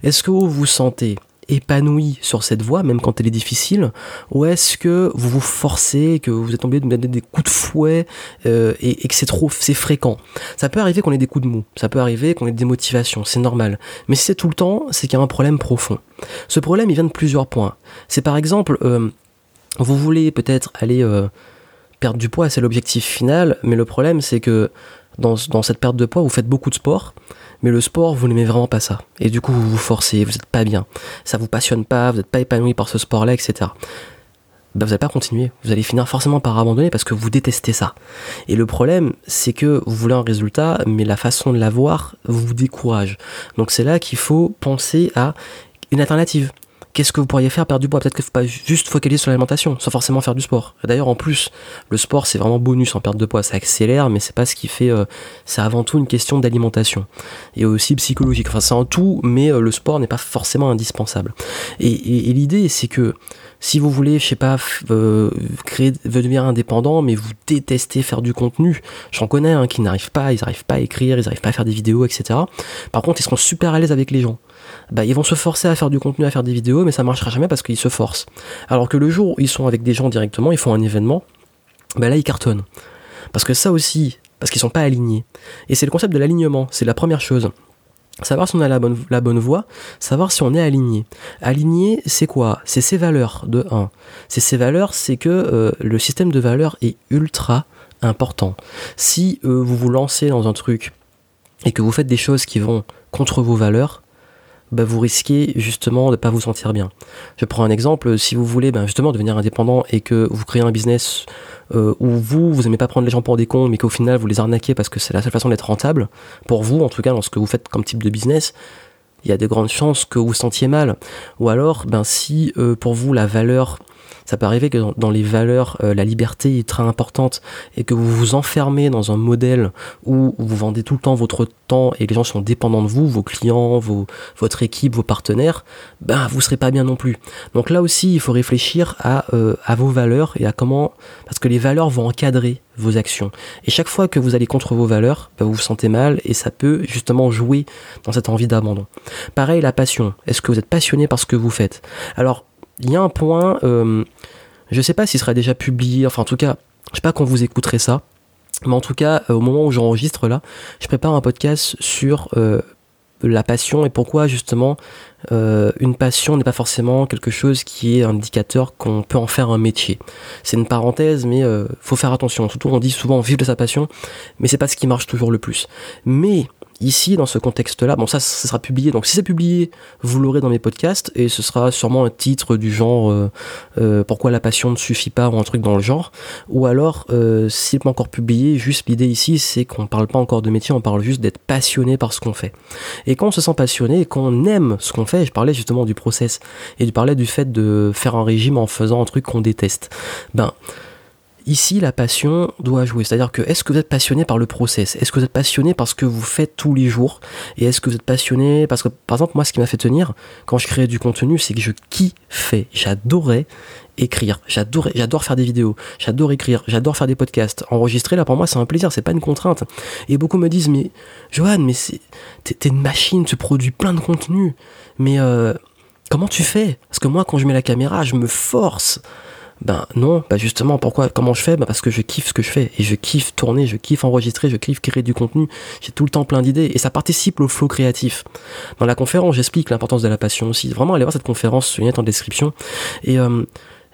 Est-ce 0.01 0.23
que 0.23 0.31
vous 0.31 0.49
vous 0.49 0.65
sentez 0.65 1.15
épanoui 1.47 2.17
sur 2.23 2.43
cette 2.43 2.63
voie, 2.63 2.81
même 2.81 3.01
quand 3.01 3.19
elle 3.19 3.27
est 3.27 3.29
difficile, 3.29 3.91
ou 4.31 4.45
est-ce 4.45 4.79
que 4.79 5.11
vous 5.13 5.29
vous 5.29 5.39
forcez, 5.39 6.19
que 6.19 6.31
vous 6.31 6.55
êtes 6.55 6.65
obligé 6.65 6.79
de 6.79 6.89
donner 6.89 7.07
des 7.07 7.21
coups 7.21 7.43
de 7.43 7.49
fouet 7.49 8.07
euh, 8.47 8.73
et, 8.79 9.07
que 9.07 9.13
c'est 9.13 9.27
trop, 9.27 9.51
c'est 9.51 9.75
fréquent? 9.75 10.17
Ça 10.57 10.69
peut 10.69 10.79
arriver 10.79 11.03
qu'on 11.03 11.11
ait 11.11 11.19
des 11.19 11.27
coups 11.27 11.43
de 11.43 11.49
mou, 11.49 11.63
ça 11.75 11.87
peut 11.87 11.99
arriver 11.99 12.33
qu'on 12.33 12.47
ait 12.47 12.51
des 12.51 12.65
motivations, 12.65 13.25
c'est 13.25 13.39
normal. 13.39 13.77
Mais 14.07 14.15
si 14.15 14.23
c'est 14.23 14.33
tout 14.33 14.47
le 14.47 14.55
temps, 14.55 14.87
c'est 14.89 15.05
qu'il 15.05 15.19
y 15.19 15.21
a 15.21 15.23
un 15.23 15.27
problème 15.27 15.59
profond. 15.59 15.99
Ce 16.47 16.59
problème, 16.59 16.89
il 16.89 16.95
vient 16.95 17.03
de 17.03 17.11
plusieurs 17.11 17.45
points. 17.45 17.75
C'est 18.07 18.23
par 18.23 18.37
exemple, 18.37 18.79
euh, 18.81 19.11
vous 19.77 19.95
voulez 19.95 20.31
peut-être 20.31 20.71
aller 20.79 21.03
euh, 21.03 21.27
perdre 21.99 22.17
du 22.17 22.29
poids, 22.29 22.49
c'est 22.49 22.61
l'objectif 22.61 23.05
final, 23.05 23.57
mais 23.63 23.75
le 23.75 23.85
problème 23.85 24.21
c'est 24.21 24.39
que 24.39 24.71
dans, 25.19 25.35
cette 25.35 25.79
perte 25.79 25.95
de 25.95 26.05
poids, 26.05 26.21
vous 26.21 26.29
faites 26.29 26.47
beaucoup 26.47 26.69
de 26.69 26.75
sport, 26.75 27.13
mais 27.61 27.71
le 27.71 27.81
sport, 27.81 28.15
vous 28.15 28.27
n'aimez 28.27 28.45
vraiment 28.45 28.67
pas 28.67 28.79
ça. 28.79 29.01
Et 29.19 29.29
du 29.29 29.41
coup, 29.41 29.51
vous 29.51 29.69
vous 29.69 29.77
forcez, 29.77 30.23
vous 30.23 30.31
n'êtes 30.31 30.45
pas 30.45 30.63
bien. 30.63 30.85
Ça 31.25 31.37
vous 31.37 31.47
passionne 31.47 31.83
pas, 31.83 32.11
vous 32.11 32.17
n'êtes 32.17 32.27
pas 32.27 32.39
épanoui 32.39 32.73
par 32.73 32.87
ce 32.87 32.97
sport-là, 32.97 33.33
etc. 33.33 33.71
Ben, 34.75 34.85
vous 34.85 34.91
n'allez 34.91 34.99
pas 34.99 35.09
continuer. 35.09 35.51
Vous 35.63 35.71
allez 35.71 35.83
finir 35.83 36.07
forcément 36.07 36.39
par 36.39 36.57
abandonner 36.57 36.89
parce 36.89 37.03
que 37.03 37.13
vous 37.13 37.29
détestez 37.29 37.73
ça. 37.73 37.95
Et 38.47 38.55
le 38.55 38.65
problème, 38.65 39.13
c'est 39.27 39.51
que 39.51 39.81
vous 39.85 39.95
voulez 39.95 40.13
un 40.13 40.21
résultat, 40.21 40.79
mais 40.85 41.03
la 41.03 41.17
façon 41.17 41.51
de 41.51 41.57
l'avoir 41.57 42.15
vous 42.25 42.53
décourage. 42.53 43.17
Donc 43.57 43.71
c'est 43.71 43.83
là 43.83 43.99
qu'il 43.99 44.17
faut 44.17 44.55
penser 44.59 45.11
à 45.15 45.33
une 45.91 46.01
alternative 46.01 46.51
qu'est-ce 46.99 47.13
que 47.13 47.21
vous 47.21 47.27
pourriez 47.27 47.49
faire 47.49 47.65
perdre 47.65 47.79
du 47.79 47.87
poids? 47.87 48.01
Peut-être 48.01 48.13
qu'il 48.13 48.23
ne 48.23 48.25
faut 48.25 48.31
pas 48.31 48.43
juste 48.43 48.89
focaliser 48.89 49.19
sur 49.19 49.31
l'alimentation, 49.31 49.79
sans 49.79 49.89
forcément 49.89 50.19
faire 50.19 50.35
du 50.35 50.41
sport. 50.41 50.75
D'ailleurs, 50.83 51.07
en 51.07 51.15
plus, 51.15 51.49
le 51.89 51.95
sport, 51.95 52.27
c'est 52.27 52.37
vraiment 52.37 52.59
bonus 52.59 52.93
en 52.93 52.99
perte 52.99 53.15
de 53.15 53.25
poids. 53.25 53.41
Ça 53.41 53.55
accélère, 53.55 54.09
mais 54.09 54.19
c'est 54.19 54.35
pas 54.35 54.45
ce 54.45 54.53
qui 54.53 54.67
fait. 54.67 54.89
Euh, 54.89 55.05
c'est 55.45 55.61
avant 55.61 55.85
tout 55.85 55.97
une 55.97 56.07
question 56.07 56.39
d'alimentation. 56.39 57.05
Et 57.55 57.63
aussi 57.63 57.95
psychologique. 57.95 58.49
Enfin, 58.49 58.59
c'est 58.59 58.73
en 58.73 58.83
tout, 58.83 59.21
mais 59.23 59.49
euh, 59.49 59.61
le 59.61 59.71
sport 59.71 60.01
n'est 60.01 60.07
pas 60.07 60.17
forcément 60.17 60.71
indispensable. 60.71 61.33
Et, 61.79 61.93
l'idée, 62.33 62.67
c'est 62.67 62.89
que 62.89 63.13
si 63.61 63.79
vous 63.79 63.89
voulez, 63.89 64.19
je 64.19 64.27
sais 64.27 64.35
pas, 64.35 64.57
euh, 64.91 65.31
devenir 66.03 66.43
indépendant, 66.43 67.01
mais 67.01 67.15
vous 67.15 67.31
détestez 67.47 68.01
faire 68.01 68.21
du 68.21 68.33
contenu, 68.33 68.81
j'en 69.11 69.27
connais 69.27 69.53
hein, 69.53 69.67
qui 69.67 69.79
n'arrivent 69.79 70.11
pas, 70.11 70.33
ils 70.33 70.39
n'arrivent 70.41 70.65
pas 70.65 70.75
à 70.75 70.79
écrire, 70.79 71.17
ils 71.17 71.23
n'arrivent 71.23 71.39
pas 71.39 71.49
à 71.49 71.53
faire 71.53 71.63
des 71.63 71.71
vidéos, 71.71 72.03
etc. 72.03 72.39
Par 72.91 73.01
contre, 73.03 73.21
ils 73.21 73.23
seront 73.23 73.37
super 73.37 73.73
à 73.73 73.79
l'aise 73.79 73.93
avec 73.93 74.11
les 74.11 74.19
gens 74.19 74.37
bah, 74.91 75.05
ils 75.05 75.13
vont 75.13 75.23
se 75.23 75.35
forcer 75.35 75.67
à 75.67 75.75
faire 75.75 75.89
du 75.89 75.99
contenu, 75.99 76.25
à 76.25 76.31
faire 76.31 76.43
des 76.43 76.53
vidéos, 76.53 76.83
mais 76.85 76.91
ça 76.91 77.03
marchera 77.03 77.29
jamais 77.29 77.47
parce 77.47 77.61
qu'ils 77.61 77.77
se 77.77 77.89
forcent. 77.89 78.25
Alors 78.67 78.89
que 78.89 78.97
le 78.97 79.09
jour 79.09 79.31
où 79.31 79.35
ils 79.39 79.47
sont 79.47 79.67
avec 79.67 79.83
des 79.83 79.93
gens 79.93 80.09
directement, 80.09 80.51
ils 80.51 80.57
font 80.57 80.73
un 80.73 80.81
événement, 80.81 81.23
bah 81.95 82.09
là 82.09 82.15
ils 82.15 82.23
cartonnent. 82.23 82.63
Parce 83.31 83.45
que 83.45 83.53
ça 83.53 83.71
aussi, 83.71 84.19
parce 84.39 84.51
qu'ils 84.51 84.61
sont 84.61 84.69
pas 84.69 84.81
alignés. 84.81 85.25
Et 85.67 85.75
c'est 85.75 85.85
le 85.85 85.91
concept 85.91 86.13
de 86.13 86.19
l'alignement, 86.19 86.67
c'est 86.71 86.85
la 86.85 86.93
première 86.93 87.21
chose. 87.21 87.51
Savoir 88.21 88.49
si 88.49 88.55
on 88.55 88.61
a 88.61 88.67
la 88.67 88.79
bonne, 88.79 88.97
la 89.09 89.21
bonne 89.21 89.39
voie, 89.39 89.65
savoir 89.99 90.31
si 90.31 90.43
on 90.43 90.53
est 90.53 90.61
aligné. 90.61 91.05
Aligné, 91.41 92.01
c'est 92.05 92.27
quoi? 92.27 92.59
C'est 92.65 92.81
ses 92.81 92.97
valeurs, 92.97 93.45
de 93.47 93.65
1. 93.71 93.89
C'est 94.27 94.41
ses 94.41 94.57
valeurs, 94.57 94.93
c'est 94.93 95.15
que 95.15 95.29
euh, 95.29 95.71
le 95.79 95.99
système 95.99 96.31
de 96.31 96.39
valeurs 96.39 96.75
est 96.81 96.97
ultra 97.09 97.65
important. 98.01 98.55
Si 98.97 99.39
euh, 99.45 99.61
vous 99.61 99.77
vous 99.77 99.89
lancez 99.89 100.29
dans 100.29 100.47
un 100.47 100.53
truc 100.53 100.91
et 101.65 101.71
que 101.71 101.81
vous 101.81 101.91
faites 101.91 102.07
des 102.07 102.17
choses 102.17 102.45
qui 102.45 102.59
vont 102.59 102.83
contre 103.11 103.41
vos 103.41 103.55
valeurs, 103.55 104.03
bah, 104.71 104.83
vous 104.83 104.99
risquez 104.99 105.53
justement 105.55 106.07
de 106.07 106.11
ne 106.11 106.15
pas 106.17 106.29
vous 106.29 106.41
sentir 106.41 106.73
bien. 106.73 106.89
Je 107.37 107.45
prends 107.45 107.63
un 107.63 107.69
exemple, 107.69 108.17
si 108.17 108.35
vous 108.35 108.45
voulez 108.45 108.71
ben, 108.71 108.85
justement 108.85 109.11
devenir 109.11 109.37
indépendant 109.37 109.83
et 109.89 110.01
que 110.01 110.27
vous 110.29 110.45
créez 110.45 110.61
un 110.61 110.71
business 110.71 111.25
euh, 111.73 111.95
où 111.99 112.09
vous, 112.09 112.53
vous 112.53 112.63
n'aimez 112.63 112.77
pas 112.77 112.87
prendre 112.87 113.05
les 113.05 113.11
gens 113.11 113.21
pour 113.21 113.37
des 113.37 113.45
cons, 113.45 113.67
mais 113.67 113.77
qu'au 113.77 113.89
final 113.89 114.17
vous 114.17 114.27
les 114.27 114.39
arnaquez 114.39 114.75
parce 114.75 114.89
que 114.89 114.99
c'est 114.99 115.13
la 115.13 115.21
seule 115.21 115.31
façon 115.31 115.49
d'être 115.49 115.65
rentable, 115.65 116.09
pour 116.47 116.63
vous 116.63 116.81
en 116.81 116.89
tout 116.89 117.01
cas 117.01 117.11
dans 117.11 117.21
ce 117.21 117.29
que 117.29 117.39
vous 117.39 117.47
faites 117.47 117.67
comme 117.67 117.83
type 117.83 118.03
de 118.03 118.09
business, 118.09 118.53
il 119.23 119.29
y 119.29 119.33
a 119.33 119.37
de 119.37 119.47
grandes 119.47 119.69
chances 119.69 120.05
que 120.05 120.19
vous 120.19 120.27
vous 120.27 120.33
sentiez 120.33 120.67
mal. 120.67 120.95
Ou 121.39 121.49
alors, 121.49 121.85
ben, 121.85 122.03
si 122.03 122.53
euh, 122.57 122.75
pour 122.75 122.93
vous 122.93 123.13
la 123.13 123.25
valeur 123.25 123.79
ça 124.25 124.37
peut 124.37 124.45
arriver 124.45 124.69
que 124.69 124.77
dans, 124.97 125.09
les 125.09 125.23
valeurs, 125.23 125.77
euh, 125.83 125.93
la 125.93 126.05
liberté 126.05 126.59
est 126.59 126.67
très 126.67 126.83
importante 126.83 127.41
et 127.77 127.83
que 127.83 127.93
vous 127.93 128.11
vous 128.11 128.35
enfermez 128.35 128.89
dans 128.89 129.11
un 129.11 129.17
modèle 129.17 129.71
où 130.05 130.35
vous 130.37 130.55
vendez 130.55 130.83
tout 130.83 130.93
le 130.95 130.99
temps 130.99 131.15
votre 131.15 131.47
temps 131.67 131.91
et 131.99 132.07
les 132.07 132.15
gens 132.15 132.23
sont 132.23 132.41
dépendants 132.41 132.83
de 132.83 132.87
vous, 132.87 133.07
vos 133.07 133.23
clients, 133.23 133.79
votre 134.37 134.63
équipe, 134.63 134.95
vos 134.95 135.03
partenaires, 135.03 135.65
ben 136.01 136.27
vous 136.27 136.41
serez 136.41 136.57
pas 136.57 136.71
bien 136.71 136.83
non 136.83 136.95
plus. 136.95 137.17
Donc 137.53 137.69
là 137.69 137.81
aussi, 137.81 138.13
il 138.13 138.19
faut 138.19 138.31
réfléchir 138.31 138.95
euh, 139.33 139.55
à 139.65 139.75
vos 139.75 139.87
valeurs 139.87 140.33
et 140.39 140.45
à 140.45 140.51
comment, 140.51 140.93
parce 141.25 141.39
que 141.39 141.47
les 141.47 141.59
valeurs 141.59 141.89
vont 141.89 142.07
encadrer 142.07 142.61
vos 142.77 142.97
actions. 142.97 143.31
Et 143.65 143.71
chaque 143.71 143.87
fois 143.87 144.07
que 144.07 144.19
vous 144.19 144.35
allez 144.35 144.47
contre 144.47 144.73
vos 144.73 144.85
valeurs, 144.85 145.31
ben 145.37 145.45
vous 145.45 145.53
vous 145.53 145.59
sentez 145.59 145.89
mal 145.89 146.21
et 146.23 146.33
ça 146.33 146.49
peut 146.49 146.83
justement 146.87 147.29
jouer 147.29 147.65
dans 148.03 148.11
cette 148.11 148.29
envie 148.29 148.47
d'abandon. 148.47 148.87
Pareil, 149.35 149.61
la 149.61 149.73
passion. 149.73 150.13
Est-ce 150.25 150.41
que 150.41 150.51
vous 150.51 150.59
êtes 150.59 150.65
passionné 150.65 151.07
par 151.07 151.19
ce 151.19 151.25
que 151.25 151.35
vous 151.35 151.49
faites? 151.49 151.81
Alors, 152.15 152.45
il 152.79 152.91
y 152.91 152.95
a 152.95 153.01
un 153.01 153.09
point, 153.09 153.59
euh, 153.63 154.03
je 154.71 154.81
sais 154.81 154.93
pas 154.93 155.05
s'il 155.05 155.19
sera 155.19 155.33
déjà 155.33 155.53
publié, 155.53 156.05
enfin 156.05 156.21
en 156.21 156.25
tout 156.25 156.37
cas, 156.37 156.57
je 156.91 156.97
sais 156.97 157.01
pas 157.01 157.11
quand 157.11 157.25
vous 157.25 157.43
écouterez 157.43 157.79
ça, 157.79 158.01
mais 158.65 158.73
en 158.73 158.81
tout 158.81 158.93
cas, 158.93 159.23
euh, 159.29 159.33
au 159.33 159.41
moment 159.41 159.65
où 159.65 159.71
j'enregistre 159.71 160.27
là, 160.27 160.41
je 160.79 160.87
prépare 160.87 161.13
un 161.13 161.21
podcast 161.21 161.75
sur 161.79 162.29
euh, 162.37 162.61
la 163.21 163.43
passion 163.43 163.85
et 163.85 163.89
pourquoi 163.89 164.27
justement 164.27 164.77
une 165.29 165.95
passion 165.95 166.37
n'est 166.37 166.45
pas 166.45 166.53
forcément 166.53 167.05
quelque 167.05 167.29
chose 167.29 167.65
qui 167.65 167.99
est 167.99 168.03
un 168.03 168.11
indicateur 168.11 168.77
qu'on 168.77 169.01
peut 169.01 169.17
en 169.17 169.27
faire 169.27 169.49
un 169.49 169.57
métier. 169.57 169.99
C'est 170.43 170.55
une 170.55 170.65
parenthèse, 170.65 171.25
mais 171.25 171.43
faut 171.81 171.97
faire 171.97 172.13
attention. 172.13 172.47
Surtout, 172.47 172.69
on 172.69 172.79
dit 172.79 172.89
souvent 172.89 173.19
vivre 173.19 173.37
de 173.37 173.43
sa 173.43 173.57
passion, 173.57 173.89
mais 174.39 174.47
c'est 174.47 174.57
pas 174.57 174.69
ce 174.69 174.77
qui 174.77 174.87
marche 174.87 175.05
toujours 175.07 175.33
le 175.33 175.37
plus. 175.37 175.67
Mais 176.05 176.47
ici, 176.81 177.17
dans 177.17 177.25
ce 177.25 177.37
contexte-là, 177.37 177.95
bon, 177.95 178.07
ça, 178.07 178.19
ça 178.19 178.47
sera 178.47 178.59
publié. 178.59 178.91
Donc, 178.91 179.05
si 179.05 179.15
c'est 179.15 179.23
publié, 179.23 179.71
vous 180.01 180.19
l'aurez 180.19 180.41
dans 180.41 180.49
mes 180.49 180.59
podcasts 180.59 181.11
et 181.15 181.29
ce 181.29 181.41
sera 181.41 181.71
sûrement 181.71 182.05
un 182.05 182.09
titre 182.09 182.57
du 182.57 182.71
genre 182.71 183.11
euh, 183.11 183.31
euh, 183.79 184.03
Pourquoi 184.03 184.31
la 184.31 184.39
passion 184.39 184.71
ne 184.71 184.75
suffit 184.75 185.09
pas 185.09 185.29
ou 185.29 185.37
un 185.37 185.43
truc 185.43 185.61
dans 185.61 185.75
le 185.75 185.81
genre. 185.81 186.11
Ou 186.47 186.65
alors, 186.65 187.05
euh, 187.09 187.49
si 187.49 187.69
c'est 187.69 187.79
pas 187.79 187.89
encore 187.89 188.09
publié, 188.09 188.57
juste 188.57 188.87
l'idée 188.87 189.07
ici, 189.07 189.39
c'est 189.39 189.65
qu'on 189.65 189.87
parle 189.87 190.07
pas 190.07 190.19
encore 190.19 190.41
de 190.41 190.49
métier, 190.49 190.73
on 190.73 190.81
parle 190.81 191.01
juste 191.01 191.21
d'être 191.21 191.39
passionné 191.39 191.97
par 191.97 192.13
ce 192.13 192.19
qu'on 192.19 192.33
fait. 192.33 192.53
Et 193.05 193.15
quand 193.15 193.27
on 193.27 193.31
se 193.31 193.41
sent 193.41 193.53
passionné 193.55 194.01
et 194.01 194.05
qu'on 194.05 194.45
aime 194.45 194.77
ce 194.79 194.93
qu'on 194.93 195.05
fait, 195.05 195.25
je 195.25 195.31
parlais 195.31 195.53
justement 195.53 195.85
du 195.85 195.93
process 195.93 196.39
et 196.79 196.85
je 196.85 196.91
parlais 196.91 197.15
du 197.15 197.25
fait 197.25 197.51
de 197.51 197.91
faire 197.93 198.15
un 198.15 198.23
régime 198.23 198.57
en 198.57 198.67
faisant 198.67 199.01
un 199.01 199.05
truc 199.05 199.25
qu'on 199.25 199.41
déteste. 199.41 199.89
Ben, 200.33 200.53
ici, 201.49 201.79
la 201.79 201.91
passion 201.91 202.53
doit 202.59 202.85
jouer. 202.85 203.03
C'est-à-dire 203.03 203.31
que 203.31 203.41
est-ce 203.41 203.63
que 203.63 203.73
vous 203.73 203.79
êtes 203.79 203.89
passionné 203.89 204.25
par 204.25 204.37
le 204.37 204.45
process? 204.45 204.95
Est-ce 204.95 205.11
que 205.11 205.19
vous 205.19 205.25
êtes 205.25 205.33
passionné 205.33 205.73
par 205.73 205.87
ce 205.87 205.95
que 205.95 206.05
vous 206.05 206.21
faites 206.21 206.55
tous 206.55 206.73
les 206.73 206.87
jours? 206.87 207.19
Et 207.57 207.65
est-ce 207.65 207.81
que 207.81 207.89
vous 207.89 207.95
êtes 207.95 208.03
passionné? 208.03 208.67
Parce 208.67 208.83
que, 208.83 208.89
par 208.89 209.15
exemple, 209.17 209.33
moi, 209.35 209.43
ce 209.43 209.53
qui 209.53 209.59
m'a 209.59 209.65
fait 209.65 209.77
tenir 209.77 210.13
quand 210.45 210.57
je 210.57 210.67
créais 210.67 210.87
du 210.87 210.99
contenu, 210.99 211.39
c'est 211.39 211.53
que 211.53 211.61
je 211.61 211.71
kiffais. 211.89 212.67
J'adorais 212.71 213.47
écrire. 213.97 214.39
J'adore, 214.47 214.89
j'adore 214.95 215.23
faire 215.23 215.35
des 215.35 215.43
vidéos. 215.43 215.75
J'adore 215.97 216.31
écrire. 216.31 216.63
J'adore 216.67 216.95
faire 216.95 217.07
des 217.07 217.15
podcasts. 217.15 217.65
Enregistrer, 217.71 218.15
là, 218.15 218.25
pour 218.25 218.37
moi, 218.37 218.47
c'est 218.47 218.59
un 218.59 218.65
plaisir. 218.65 218.91
C'est 218.91 219.01
pas 219.01 219.11
une 219.11 219.21
contrainte. 219.21 219.63
Et 220.07 220.17
beaucoup 220.17 220.37
me 220.37 220.49
disent, 220.49 220.69
mais 220.69 220.91
Johan, 221.31 221.59
mais 221.59 221.73
t'es, 222.43 222.69
une 222.69 222.81
machine. 222.81 223.25
Tu 223.25 223.35
produis 223.35 223.71
plein 223.71 223.93
de 223.93 223.99
contenu. 223.99 224.55
Mais 224.97 225.19
euh, 225.19 225.53
comment 226.09 226.27
tu 226.27 226.43
fais? 226.43 226.79
Parce 226.89 226.99
que 226.99 227.07
moi, 227.07 227.25
quand 227.25 227.37
je 227.37 227.45
mets 227.45 227.53
la 227.53 227.61
caméra, 227.61 228.03
je 228.03 228.15
me 228.15 228.27
force. 228.27 229.01
Ben 229.61 229.85
non, 229.95 230.23
bah 230.29 230.37
justement, 230.37 230.77
pourquoi 230.77 231.09
Comment 231.09 231.33
je 231.33 231.41
fais? 231.41 231.57
Ben 231.57 231.65
Parce 231.65 231.81
que 231.81 231.89
je 231.89 232.01
kiffe 232.01 232.27
ce 232.27 232.33
que 232.33 232.41
je 232.41 232.49
fais. 232.49 232.71
Et 232.77 232.83
je 232.83 232.95
kiffe 232.95 233.35
tourner, 233.35 233.67
je 233.67 233.77
kiffe 233.77 234.03
enregistrer, 234.03 234.49
je 234.49 234.57
kiffe 234.57 234.79
créer 234.79 235.03
du 235.03 235.13
contenu. 235.13 235.47
J'ai 235.81 235.91
tout 235.91 236.05
le 236.05 236.09
temps 236.09 236.25
plein 236.25 236.41
d'idées. 236.41 236.71
Et 236.73 236.77
ça 236.77 236.89
participe 236.89 237.39
au 237.39 237.47
flow 237.47 237.67
créatif. 237.67 238.23
Dans 238.79 238.85
la 238.85 238.95
conférence, 238.95 239.35
j'explique 239.35 239.69
l'importance 239.69 240.01
de 240.01 240.07
la 240.07 240.17
passion 240.17 240.47
aussi. 240.47 240.69
Vraiment, 240.69 240.93
allez 240.93 241.03
voir 241.03 241.13
cette 241.13 241.23
conférence, 241.23 241.77
il 241.79 241.91
en 241.97 242.03
description. 242.03 242.53
Et 243.03 243.19
euh, 243.19 243.43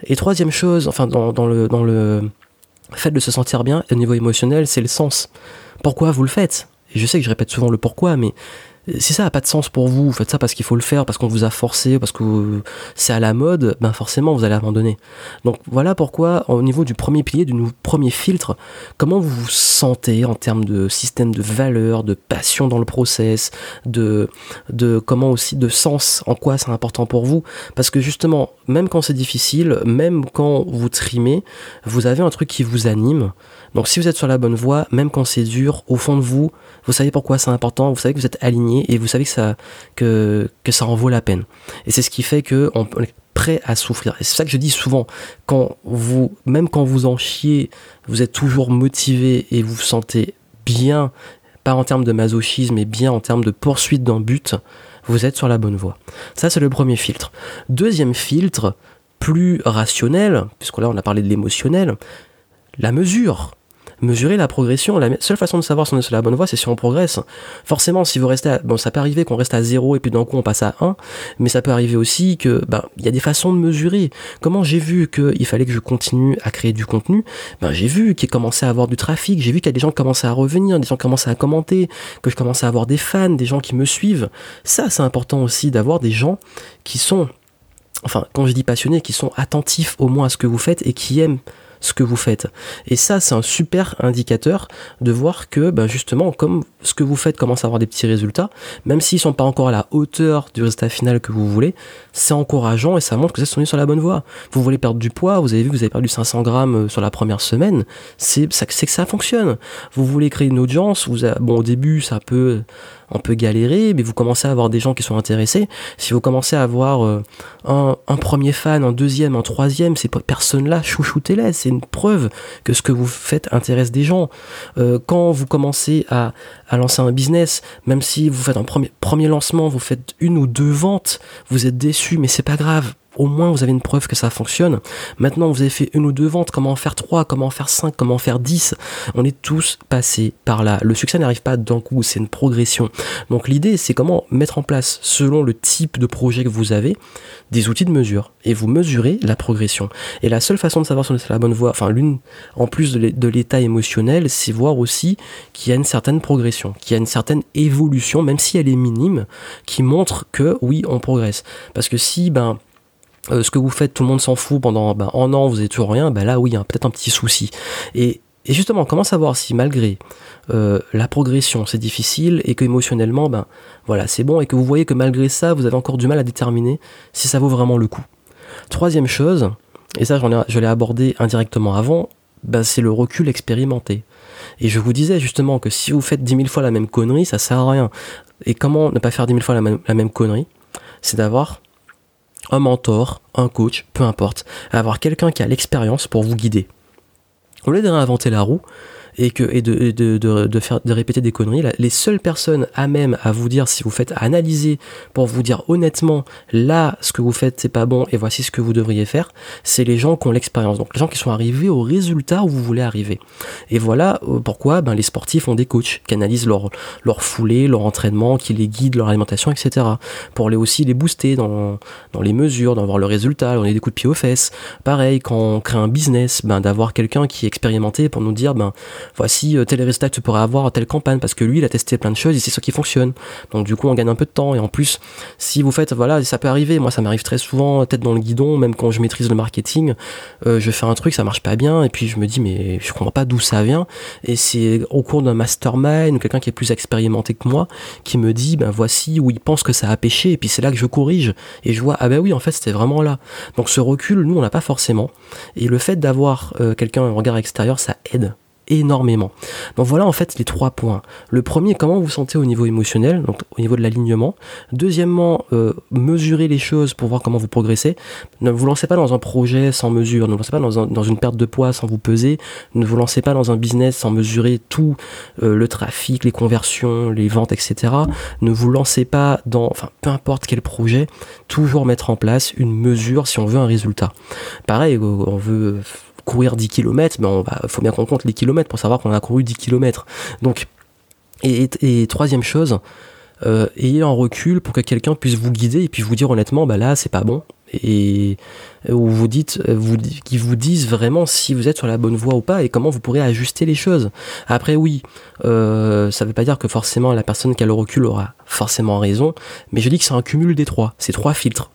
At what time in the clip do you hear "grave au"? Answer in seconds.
132.58-133.28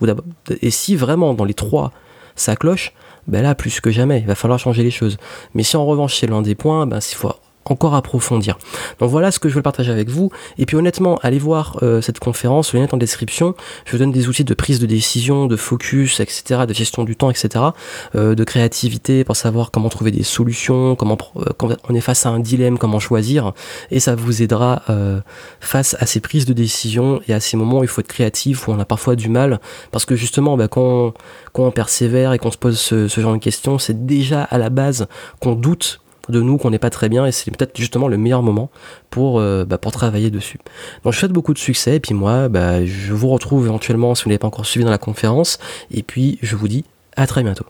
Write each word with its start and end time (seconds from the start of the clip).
Et 0.62 0.71
si 0.71 0.97
vraiment 0.97 1.35
dans 1.35 1.45
les 1.45 1.54
trois 1.54 1.92
ça 2.37 2.57
cloche, 2.57 2.95
ben 3.30 3.42
là, 3.42 3.54
plus 3.54 3.80
que 3.80 3.90
jamais, 3.90 4.18
il 4.20 4.26
va 4.26 4.34
falloir 4.34 4.58
changer 4.58 4.82
les 4.82 4.90
choses. 4.90 5.16
Mais 5.54 5.62
si 5.62 5.76
en 5.76 5.87
revanche 5.87 6.16
c'est 6.16 6.26
l'un 6.26 6.42
des 6.42 6.54
points, 6.54 6.87
ben, 6.87 6.99
il 6.99 7.14
faut 7.14 7.32
encore 7.64 7.95
approfondir. 7.95 8.59
Donc 8.99 9.11
voilà 9.11 9.31
ce 9.31 9.38
que 9.38 9.49
je 9.49 9.55
veux 9.55 9.62
partager 9.62 9.93
avec 9.93 10.09
vous. 10.09 10.31
Et 10.59 10.67
puis 10.67 10.76
honnêtement, 10.76 11.19
allez 11.23 11.38
voir 11.38 11.79
euh, 11.83 12.00
cette 12.00 12.19
conférence, 12.19 12.73
le 12.73 12.81
lien 12.81 12.87
est 12.87 12.95
en 12.95 12.97
description. 12.97 13.55
Je 13.85 13.93
vous 13.93 13.99
donne 13.99 14.12
des 14.12 14.29
outils 14.29 14.45
de 14.45 14.55
prise 14.55 14.81
de 14.81 14.87
décision, 14.87 15.47
de 15.47 15.57
focus, 15.57 16.21
etc., 16.21 16.62
de 16.67 16.75
gestion 16.75 17.05
du 17.05 17.17
temps, 17.17 17.31
etc., 17.31 17.64
euh, 18.14 18.35
de 18.35 18.45
créativité 18.45 19.25
pour 19.25 19.37
savoir 19.37 19.71
comment 19.71 19.88
trouver 19.88 20.11
des 20.11 20.23
solutions, 20.23 20.97
comment 20.97 21.19
euh, 21.37 21.45
quand 21.57 21.76
on 21.88 21.95
est 21.95 22.00
face 22.00 22.26
à 22.26 22.31
un 22.31 22.40
dilemme, 22.40 22.79
comment 22.79 22.99
choisir. 22.99 23.52
Et 23.90 24.00
ça 24.00 24.14
vous 24.14 24.43
aidera 24.43 24.83
face 25.61 25.97
à 26.00 26.07
ces 26.07 26.21
prises 26.21 26.45
de 26.45 26.52
décision 26.52 27.21
et 27.29 27.35
à 27.35 27.40
ces 27.40 27.57
moments 27.57 27.81
où 27.81 27.85
il 27.85 27.88
faut 27.88 28.00
être 28.00 28.09
créatif, 28.09 28.67
où 28.67 28.73
on 28.73 28.79
a 28.79 28.85
parfois 28.85 29.17
du 29.17 29.29
mal. 29.29 29.61
Parce 29.90 30.05
que 30.05 30.17
justement, 30.17 30.57
bah, 30.57 30.69
quand, 30.69 31.12
quand 31.52 31.64
on 31.64 31.71
persévère 31.71 32.33
et 32.33 32.38
qu'on 32.38 32.50
se 32.50 32.59
pose 32.59 32.79
ce, 32.79 33.09
ce 33.09 33.21
genre 33.21 33.33
de 33.33 33.38
questions, 33.38 33.79
c'est 33.79 34.07
déjà 34.07 34.43
à 34.43 34.59
la 34.59 34.71
base 34.71 35.07
qu'on 35.40 35.55
doute 35.55 36.00
de 36.29 36.41
nous 36.41 36.59
qu'on 36.59 36.71
n'est 36.71 36.79
pas 36.79 36.91
très 36.91 37.09
bien 37.09 37.27
et 37.27 37.33
c'est 37.33 37.50
peut-être 37.50 37.77
justement 37.77 38.09
le 38.09 38.17
meilleur 38.17 38.43
moment 38.43 38.71
pour, 39.11 39.41
euh, 39.41 39.65
bah, 39.65 39.79
travailler 39.79 40.31
dessus. 40.31 40.59
Donc 41.05 41.12
je 41.12 41.19
souhaite 41.19 41.33
beaucoup 41.33 41.55
de 41.55 41.59
succès 41.59 41.97
et 41.97 42.00
puis 42.00 42.15
moi 42.15 42.49
bah, 42.49 42.85
je 42.85 43.12
vous 43.12 43.29
retrouve 43.29 43.67
éventuellement 43.67 44.15
si 44.15 44.25
vous 44.25 44.31
n'avez 44.31 44.39
pas 44.39 44.47
encore 44.47 44.67
suivi 44.67 44.85
dans 44.85 44.91
la 44.91 44.99
conférence 44.99 45.59
et 45.91 46.03
puis 46.03 46.39
je 46.43 46.55
vous 46.55 46.69
dis 46.69 46.85
à 47.17 47.27
très 47.27 47.43
bientôt. 47.43 47.67